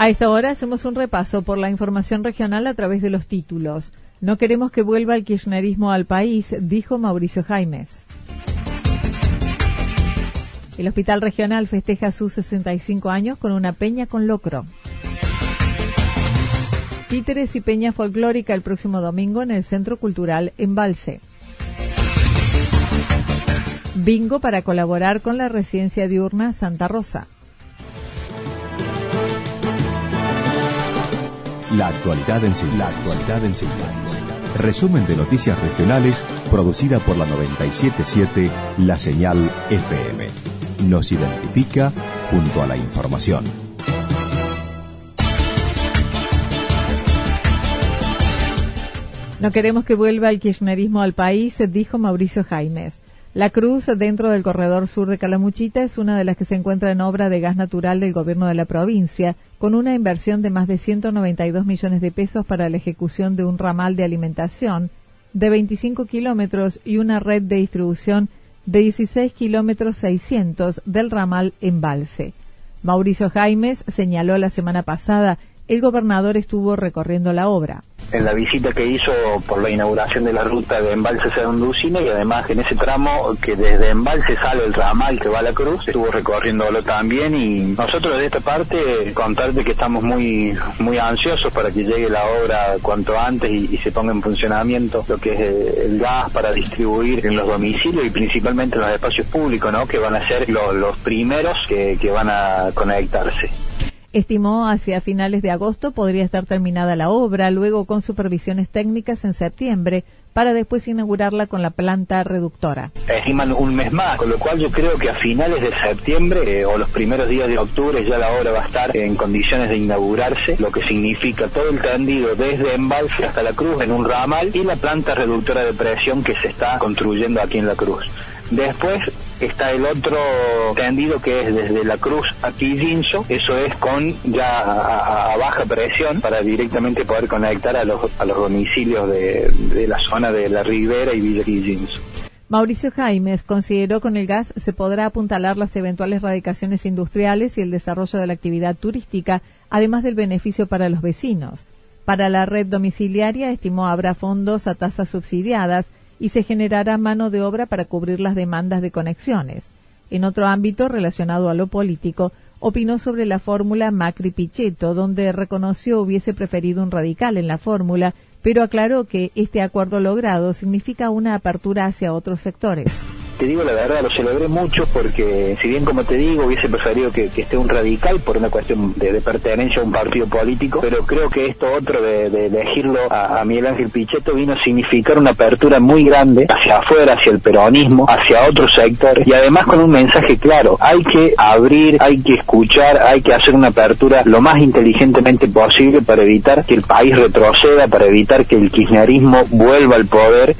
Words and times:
A 0.00 0.08
esta 0.08 0.30
hora 0.30 0.50
hacemos 0.50 0.84
un 0.84 0.94
repaso 0.94 1.42
por 1.42 1.58
la 1.58 1.70
información 1.70 2.22
regional 2.22 2.68
a 2.68 2.74
través 2.74 3.02
de 3.02 3.10
los 3.10 3.26
títulos. 3.26 3.92
No 4.20 4.38
queremos 4.38 4.70
que 4.70 4.82
vuelva 4.82 5.16
el 5.16 5.24
kirchnerismo 5.24 5.90
al 5.90 6.04
país, 6.04 6.54
dijo 6.60 6.98
Mauricio 6.98 7.42
Jaimes. 7.42 8.06
El 10.78 10.86
Hospital 10.86 11.20
Regional 11.20 11.66
festeja 11.66 12.12
sus 12.12 12.34
65 12.34 13.10
años 13.10 13.38
con 13.38 13.50
una 13.50 13.72
peña 13.72 14.06
con 14.06 14.28
locro. 14.28 14.66
Títeres 17.08 17.56
y 17.56 17.60
peña 17.60 17.90
folclórica 17.90 18.54
el 18.54 18.62
próximo 18.62 19.00
domingo 19.00 19.42
en 19.42 19.50
el 19.50 19.64
Centro 19.64 19.96
Cultural 19.96 20.52
Embalse. 20.58 21.20
Bingo 23.96 24.38
para 24.38 24.62
colaborar 24.62 25.22
con 25.22 25.38
la 25.38 25.48
residencia 25.48 26.06
diurna 26.06 26.52
Santa 26.52 26.86
Rosa. 26.86 27.26
La 31.76 31.88
actualidad 31.88 32.42
en 32.44 32.54
síntesis. 32.54 32.96
Actualidad 32.96 33.44
en. 33.44 33.54
Resumen 34.56 35.06
de 35.06 35.16
noticias 35.16 35.60
regionales 35.60 36.22
producida 36.50 36.98
por 36.98 37.18
la 37.18 37.26
977 37.26 38.50
La 38.78 38.98
Señal 38.98 39.36
FM. 39.68 40.28
Nos 40.88 41.12
identifica 41.12 41.92
junto 42.30 42.62
a 42.62 42.66
la 42.66 42.76
información. 42.78 43.44
No 49.40 49.50
queremos 49.52 49.84
que 49.84 49.94
vuelva 49.94 50.30
el 50.30 50.40
kirchnerismo 50.40 51.02
al 51.02 51.12
país, 51.12 51.60
dijo 51.68 51.98
Mauricio 51.98 52.44
Jaimes. 52.44 52.98
La 53.34 53.50
Cruz, 53.50 53.86
dentro 53.86 54.30
del 54.30 54.42
corredor 54.42 54.88
sur 54.88 55.06
de 55.08 55.18
Calamuchita, 55.18 55.82
es 55.82 55.98
una 55.98 56.16
de 56.16 56.24
las 56.24 56.36
que 56.36 56.46
se 56.46 56.54
encuentra 56.54 56.90
en 56.90 57.02
obra 57.02 57.28
de 57.28 57.40
gas 57.40 57.56
natural 57.56 58.00
del 58.00 58.14
gobierno 58.14 58.46
de 58.46 58.54
la 58.54 58.64
provincia, 58.64 59.36
con 59.58 59.74
una 59.74 59.94
inversión 59.94 60.40
de 60.40 60.48
más 60.48 60.66
de 60.66 60.78
192 60.78 61.66
millones 61.66 62.00
de 62.00 62.10
pesos 62.10 62.46
para 62.46 62.70
la 62.70 62.78
ejecución 62.78 63.36
de 63.36 63.44
un 63.44 63.58
ramal 63.58 63.96
de 63.96 64.04
alimentación 64.04 64.88
de 65.34 65.50
25 65.50 66.06
kilómetros 66.06 66.80
y 66.86 66.96
una 66.96 67.20
red 67.20 67.42
de 67.42 67.56
distribución 67.56 68.30
de 68.64 68.80
16 68.80 69.34
kilómetros 69.34 69.98
600 69.98 70.80
del 70.86 71.10
ramal 71.10 71.52
Embalse. 71.60 72.32
Mauricio 72.82 73.28
Jaimes 73.28 73.84
señaló 73.88 74.38
la 74.38 74.50
semana 74.50 74.82
pasada 74.84 75.38
el 75.68 75.82
gobernador 75.82 76.38
estuvo 76.38 76.76
recorriendo 76.76 77.34
la 77.34 77.48
obra. 77.48 77.84
En 78.10 78.24
la 78.24 78.32
visita 78.32 78.72
que 78.72 78.86
hizo 78.86 79.12
por 79.46 79.62
la 79.62 79.68
inauguración 79.68 80.24
de 80.24 80.32
la 80.32 80.42
ruta 80.42 80.80
de 80.80 80.92
Embalse 80.92 81.30
Sedonducina 81.30 82.00
y 82.00 82.08
además 82.08 82.48
en 82.48 82.60
ese 82.60 82.74
tramo 82.74 83.36
que 83.40 83.54
desde 83.54 83.90
Embalse 83.90 84.34
sale 84.36 84.64
el 84.64 84.72
ramal 84.72 85.20
que 85.20 85.28
va 85.28 85.40
a 85.40 85.42
la 85.42 85.52
Cruz, 85.52 85.86
estuvo 85.86 86.06
recorriéndolo 86.06 86.82
también 86.82 87.34
y 87.34 87.60
nosotros 87.76 88.18
de 88.18 88.26
esta 88.26 88.40
parte 88.40 89.12
contarte 89.12 89.62
que 89.62 89.72
estamos 89.72 90.02
muy 90.02 90.56
muy 90.78 90.96
ansiosos 90.96 91.52
para 91.52 91.70
que 91.70 91.84
llegue 91.84 92.08
la 92.08 92.24
obra 92.24 92.76
cuanto 92.80 93.18
antes 93.18 93.50
y, 93.50 93.76
se 93.78 93.92
ponga 93.92 94.12
en 94.12 94.22
funcionamiento 94.22 95.04
lo 95.06 95.18
que 95.18 95.34
es 95.34 95.40
eh, 95.40 95.82
el 95.84 95.98
gas 95.98 96.30
para 96.30 96.52
distribuir 96.52 97.24
en 97.24 97.36
los 97.36 97.46
domicilios 97.46 98.04
y 98.06 98.10
principalmente 98.10 98.76
en 98.76 98.82
los 98.82 98.90
espacios 98.90 99.26
públicos, 99.26 99.72
¿no? 99.72 99.86
que 99.86 99.98
van 99.98 100.16
a 100.16 100.26
ser 100.26 100.48
los 100.48 100.96
primeros 100.98 101.56
que 101.68 102.10
van 102.10 102.28
a 102.30 102.70
conectarse. 102.74 103.50
Estimó 104.18 104.66
hacia 104.66 105.00
finales 105.00 105.42
de 105.42 105.52
agosto 105.52 105.92
podría 105.92 106.24
estar 106.24 106.44
terminada 106.44 106.96
la 106.96 107.08
obra, 107.08 107.52
luego 107.52 107.84
con 107.84 108.02
supervisiones 108.02 108.68
técnicas 108.68 109.24
en 109.24 109.32
septiembre, 109.32 110.02
para 110.32 110.54
después 110.54 110.88
inaugurarla 110.88 111.46
con 111.46 111.62
la 111.62 111.70
planta 111.70 112.24
reductora. 112.24 112.90
Estiman 113.06 113.52
un 113.52 113.76
mes 113.76 113.92
más, 113.92 114.18
con 114.18 114.28
lo 114.28 114.36
cual 114.40 114.58
yo 114.58 114.72
creo 114.72 114.98
que 114.98 115.08
a 115.08 115.14
finales 115.14 115.62
de 115.62 115.70
septiembre 115.70 116.40
eh, 116.62 116.66
o 116.66 116.76
los 116.76 116.88
primeros 116.88 117.28
días 117.28 117.46
de 117.46 117.58
octubre 117.58 118.04
ya 118.04 118.18
la 118.18 118.32
obra 118.32 118.50
va 118.50 118.64
a 118.64 118.66
estar 118.66 118.96
en 118.96 119.14
condiciones 119.14 119.68
de 119.68 119.76
inaugurarse, 119.76 120.56
lo 120.58 120.72
que 120.72 120.82
significa 120.82 121.46
todo 121.46 121.68
el 121.68 121.80
tendido 121.80 122.34
desde 122.34 122.74
Embalse 122.74 123.24
hasta 123.24 123.44
la 123.44 123.52
Cruz 123.52 123.80
en 123.82 123.92
un 123.92 124.04
ramal 124.04 124.50
y 124.52 124.64
la 124.64 124.74
planta 124.74 125.14
reductora 125.14 125.62
de 125.62 125.74
presión 125.74 126.24
que 126.24 126.34
se 126.34 126.48
está 126.48 126.76
construyendo 126.80 127.40
aquí 127.40 127.58
en 127.58 127.66
la 127.66 127.76
Cruz. 127.76 128.04
Después 128.50 129.12
está 129.40 129.72
el 129.72 129.84
otro 129.84 130.18
tendido 130.74 131.20
que 131.20 131.40
es 131.40 131.54
desde 131.54 131.84
la 131.84 131.96
Cruz 131.96 132.26
a 132.42 132.50
Quillinzo, 132.52 133.24
eso 133.28 133.56
es 133.58 133.74
con 133.76 134.14
ya 134.24 134.60
a, 134.60 135.36
baja 135.36 135.64
presión 135.64 136.20
para 136.20 136.40
directamente 136.42 137.04
poder 137.04 137.28
conectar 137.28 137.76
a 137.76 137.84
los, 137.84 138.00
a 138.18 138.24
los 138.24 138.36
domicilios 138.36 139.08
de, 139.08 139.50
de 139.74 139.86
la 139.86 139.98
zona 139.98 140.32
de 140.32 140.48
la 140.48 140.62
Ribera 140.62 141.14
y 141.14 141.20
Villa 141.20 141.44
Quillinzo. 141.44 142.00
Mauricio 142.48 142.90
Jaimes 142.90 143.42
consideró 143.42 144.00
con 144.00 144.16
el 144.16 144.26
gas 144.26 144.54
se 144.56 144.72
podrá 144.72 145.04
apuntalar 145.04 145.58
las 145.58 145.76
eventuales 145.76 146.22
radicaciones 146.22 146.86
industriales 146.86 147.58
y 147.58 147.60
el 147.60 147.70
desarrollo 147.70 148.18
de 148.18 148.26
la 148.26 148.32
actividad 148.32 148.74
turística, 148.74 149.42
además 149.68 150.02
del 150.02 150.14
beneficio 150.14 150.66
para 150.66 150.88
los 150.88 151.02
vecinos. 151.02 151.66
Para 152.06 152.30
la 152.30 152.46
red 152.46 152.64
domiciliaria 152.64 153.50
estimó 153.50 153.86
habrá 153.86 154.14
fondos 154.14 154.66
a 154.66 154.74
tasas 154.74 155.10
subsidiadas 155.10 155.90
y 156.18 156.30
se 156.30 156.42
generará 156.42 156.98
mano 156.98 157.30
de 157.30 157.42
obra 157.42 157.66
para 157.66 157.84
cubrir 157.84 158.20
las 158.20 158.34
demandas 158.34 158.82
de 158.82 158.90
conexiones. 158.90 159.68
En 160.10 160.24
otro 160.24 160.46
ámbito 160.46 160.88
relacionado 160.88 161.48
a 161.48 161.54
lo 161.54 161.66
político, 161.66 162.32
opinó 162.60 162.98
sobre 162.98 163.26
la 163.26 163.38
fórmula 163.38 163.90
Macri-Pichetto, 163.90 164.94
donde 164.94 165.32
reconoció 165.32 166.00
hubiese 166.00 166.34
preferido 166.34 166.82
un 166.82 166.90
radical 166.90 167.36
en 167.36 167.46
la 167.46 167.58
fórmula, 167.58 168.14
pero 168.42 168.62
aclaró 168.62 169.04
que 169.04 169.30
este 169.34 169.62
acuerdo 169.62 170.00
logrado 170.00 170.52
significa 170.54 171.10
una 171.10 171.34
apertura 171.34 171.86
hacia 171.86 172.12
otros 172.12 172.40
sectores 172.40 173.17
te 173.38 173.46
digo 173.46 173.62
la 173.62 173.72
verdad, 173.72 174.02
lo 174.02 174.10
celebré 174.10 174.48
mucho 174.48 174.84
porque, 174.92 175.56
si 175.62 175.68
bien 175.68 175.84
como 175.84 176.02
te 176.02 176.16
digo, 176.16 176.46
hubiese 176.46 176.68
preferido 176.68 177.12
que, 177.12 177.26
esté 177.26 177.56
un 177.56 177.68
radical 177.68 178.18
por 178.20 178.36
una 178.36 178.50
cuestión 178.50 178.92
de, 178.96 179.20
pertenencia 179.20 179.80
a 179.80 179.84
un 179.84 179.92
partido 179.92 180.26
político, 180.26 180.80
pero 180.80 181.04
creo 181.06 181.30
que 181.30 181.46
esto 181.46 181.66
otro 181.72 182.02
de, 182.02 182.46
elegirlo 182.46 183.00
a, 183.10 183.44
Miguel 183.44 183.68
Ángel 183.68 183.90
Pichetto 183.90 184.34
vino 184.34 184.54
a 184.54 184.62
significar 184.64 185.18
una 185.18 185.30
apertura 185.30 185.78
muy 185.78 186.04
grande 186.04 186.46
hacia 186.48 186.78
afuera, 186.78 187.14
hacia 187.14 187.32
el 187.32 187.40
peronismo, 187.40 188.06
hacia 188.08 188.48
otros 188.48 188.74
sectores 188.74 189.26
y 189.26 189.32
además 189.32 189.66
con 189.66 189.80
un 189.80 189.90
mensaje 189.90 190.36
claro, 190.36 190.76
hay 190.80 191.02
que 191.04 191.34
abrir, 191.36 191.98
hay 192.00 192.20
que 192.20 192.34
escuchar, 192.34 192.98
hay 192.98 193.22
que 193.22 193.32
hacer 193.32 193.54
una 193.54 193.68
apertura 193.68 194.22
lo 194.24 194.40
más 194.40 194.58
inteligentemente 194.58 195.46
posible 195.46 196.02
para 196.02 196.22
evitar 196.22 196.64
que 196.64 196.74
el 196.74 196.82
país 196.82 197.16
retroceda, 197.16 197.86
para 197.86 198.06
evitar 198.06 198.46
que 198.46 198.56
el 198.56 198.70
kirchnerismo 198.70 199.44
vuelva 199.50 199.96
al 199.96 200.06
poder 200.06 200.56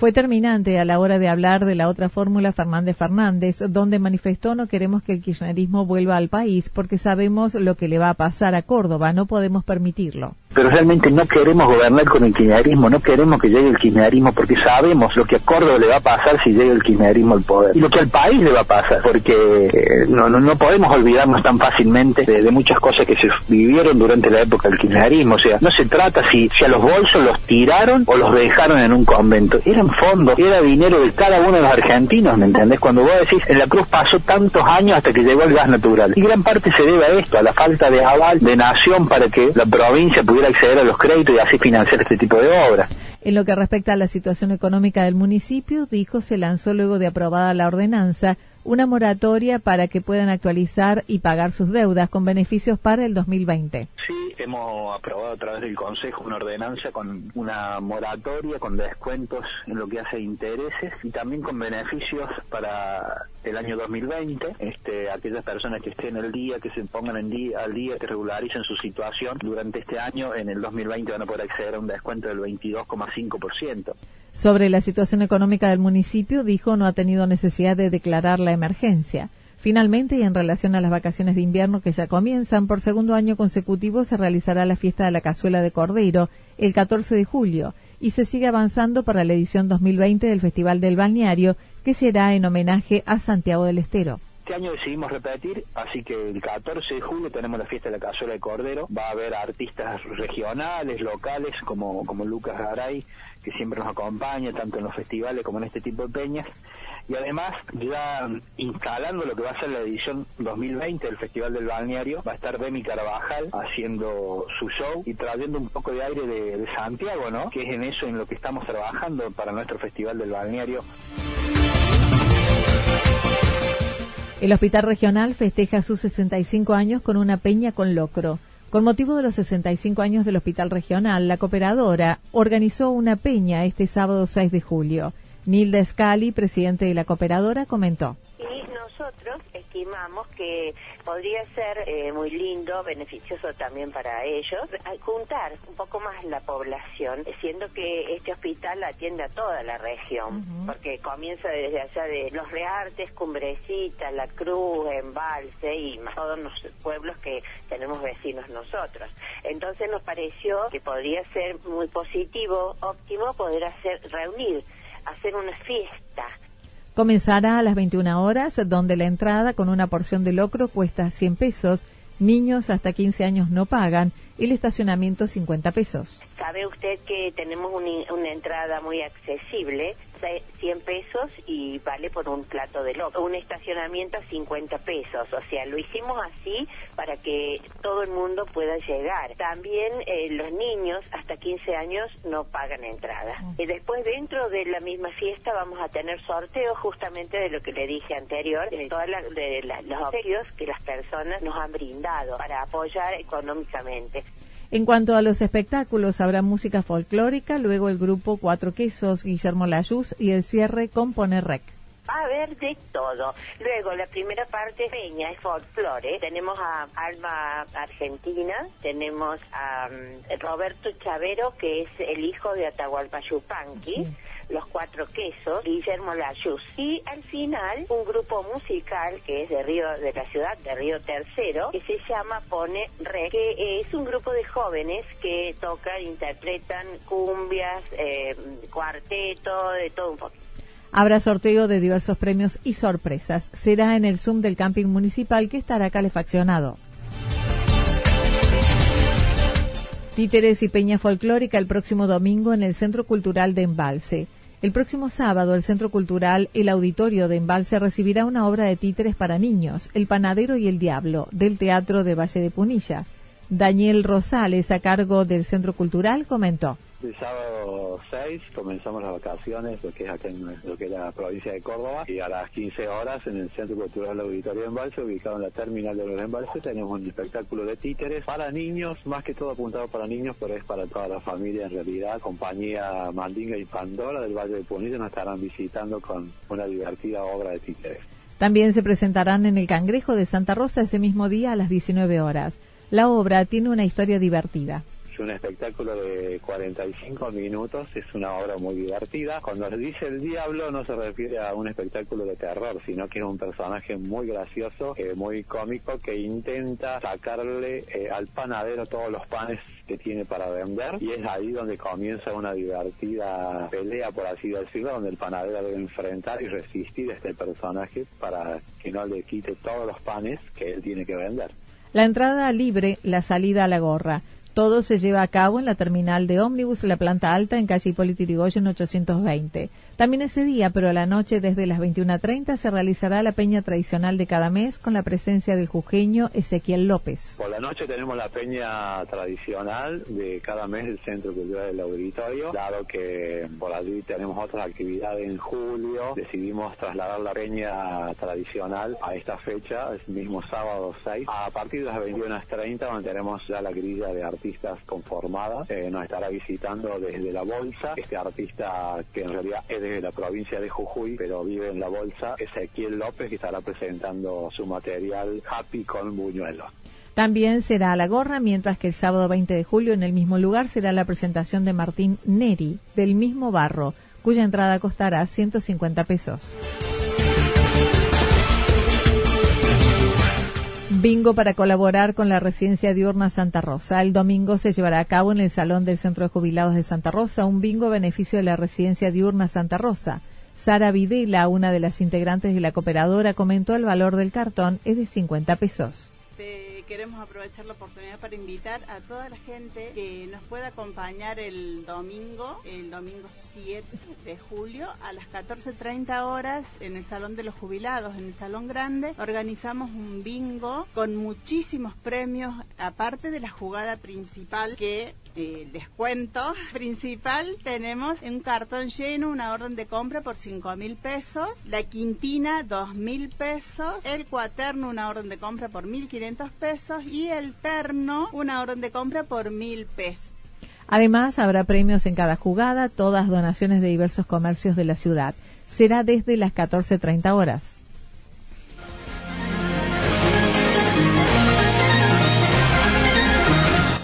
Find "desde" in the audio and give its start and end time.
151.48-151.80, 331.40-331.66, 356.98-357.32, 436.02-436.36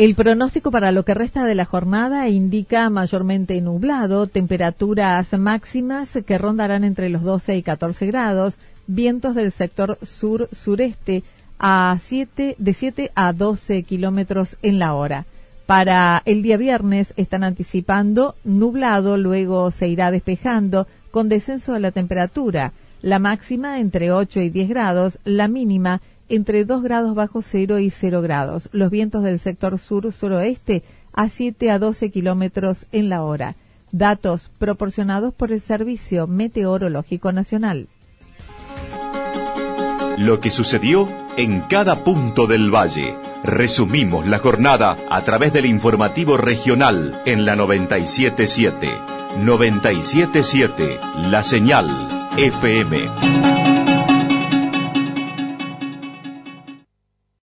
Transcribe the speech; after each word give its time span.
El 0.00 0.14
pronóstico 0.14 0.70
para 0.70 0.92
lo 0.92 1.04
que 1.04 1.12
resta 1.12 1.44
de 1.44 1.54
la 1.54 1.66
jornada 1.66 2.26
indica 2.30 2.88
mayormente 2.88 3.60
nublado, 3.60 4.28
temperaturas 4.28 5.38
máximas 5.38 6.18
que 6.26 6.38
rondarán 6.38 6.84
entre 6.84 7.10
los 7.10 7.20
12 7.20 7.58
y 7.58 7.62
14 7.62 8.06
grados, 8.06 8.56
vientos 8.86 9.34
del 9.34 9.52
sector 9.52 9.98
sur-sureste 10.00 11.22
a 11.58 11.98
7, 12.00 12.54
de 12.56 12.72
7 12.72 13.10
a 13.14 13.34
12 13.34 13.82
kilómetros 13.82 14.56
en 14.62 14.78
la 14.78 14.94
hora. 14.94 15.26
Para 15.66 16.22
el 16.24 16.40
día 16.40 16.56
viernes 16.56 17.12
están 17.18 17.44
anticipando 17.44 18.36
nublado, 18.42 19.18
luego 19.18 19.70
se 19.70 19.88
irá 19.88 20.10
despejando 20.10 20.86
con 21.10 21.28
descenso 21.28 21.74
de 21.74 21.80
la 21.80 21.90
temperatura, 21.90 22.72
la 23.02 23.18
máxima 23.18 23.80
entre 23.80 24.12
8 24.12 24.40
y 24.40 24.48
10 24.48 24.68
grados, 24.70 25.18
la 25.24 25.46
mínima 25.46 26.00
entre 26.30 26.64
2 26.64 26.82
grados 26.82 27.14
bajo 27.14 27.42
cero 27.42 27.78
y 27.78 27.90
0 27.90 28.22
grados. 28.22 28.70
Los 28.72 28.90
vientos 28.90 29.22
del 29.22 29.38
sector 29.38 29.78
sur-suroeste 29.78 30.82
a 31.12 31.28
7 31.28 31.70
a 31.70 31.78
12 31.78 32.10
kilómetros 32.10 32.86
en 32.92 33.10
la 33.10 33.22
hora. 33.22 33.56
Datos 33.92 34.50
proporcionados 34.58 35.34
por 35.34 35.52
el 35.52 35.60
Servicio 35.60 36.26
Meteorológico 36.26 37.32
Nacional. 37.32 37.88
Lo 40.16 40.40
que 40.40 40.50
sucedió 40.50 41.08
en 41.36 41.62
cada 41.62 42.04
punto 42.04 42.46
del 42.46 42.72
valle. 42.72 43.14
Resumimos 43.42 44.26
la 44.26 44.38
jornada 44.38 44.98
a 45.10 45.22
través 45.22 45.52
del 45.52 45.66
informativo 45.66 46.36
regional 46.36 47.22
en 47.24 47.44
la 47.44 47.56
977. 47.56 48.88
977, 49.38 51.00
la 51.30 51.42
señal 51.42 51.88
FM. 52.36 53.49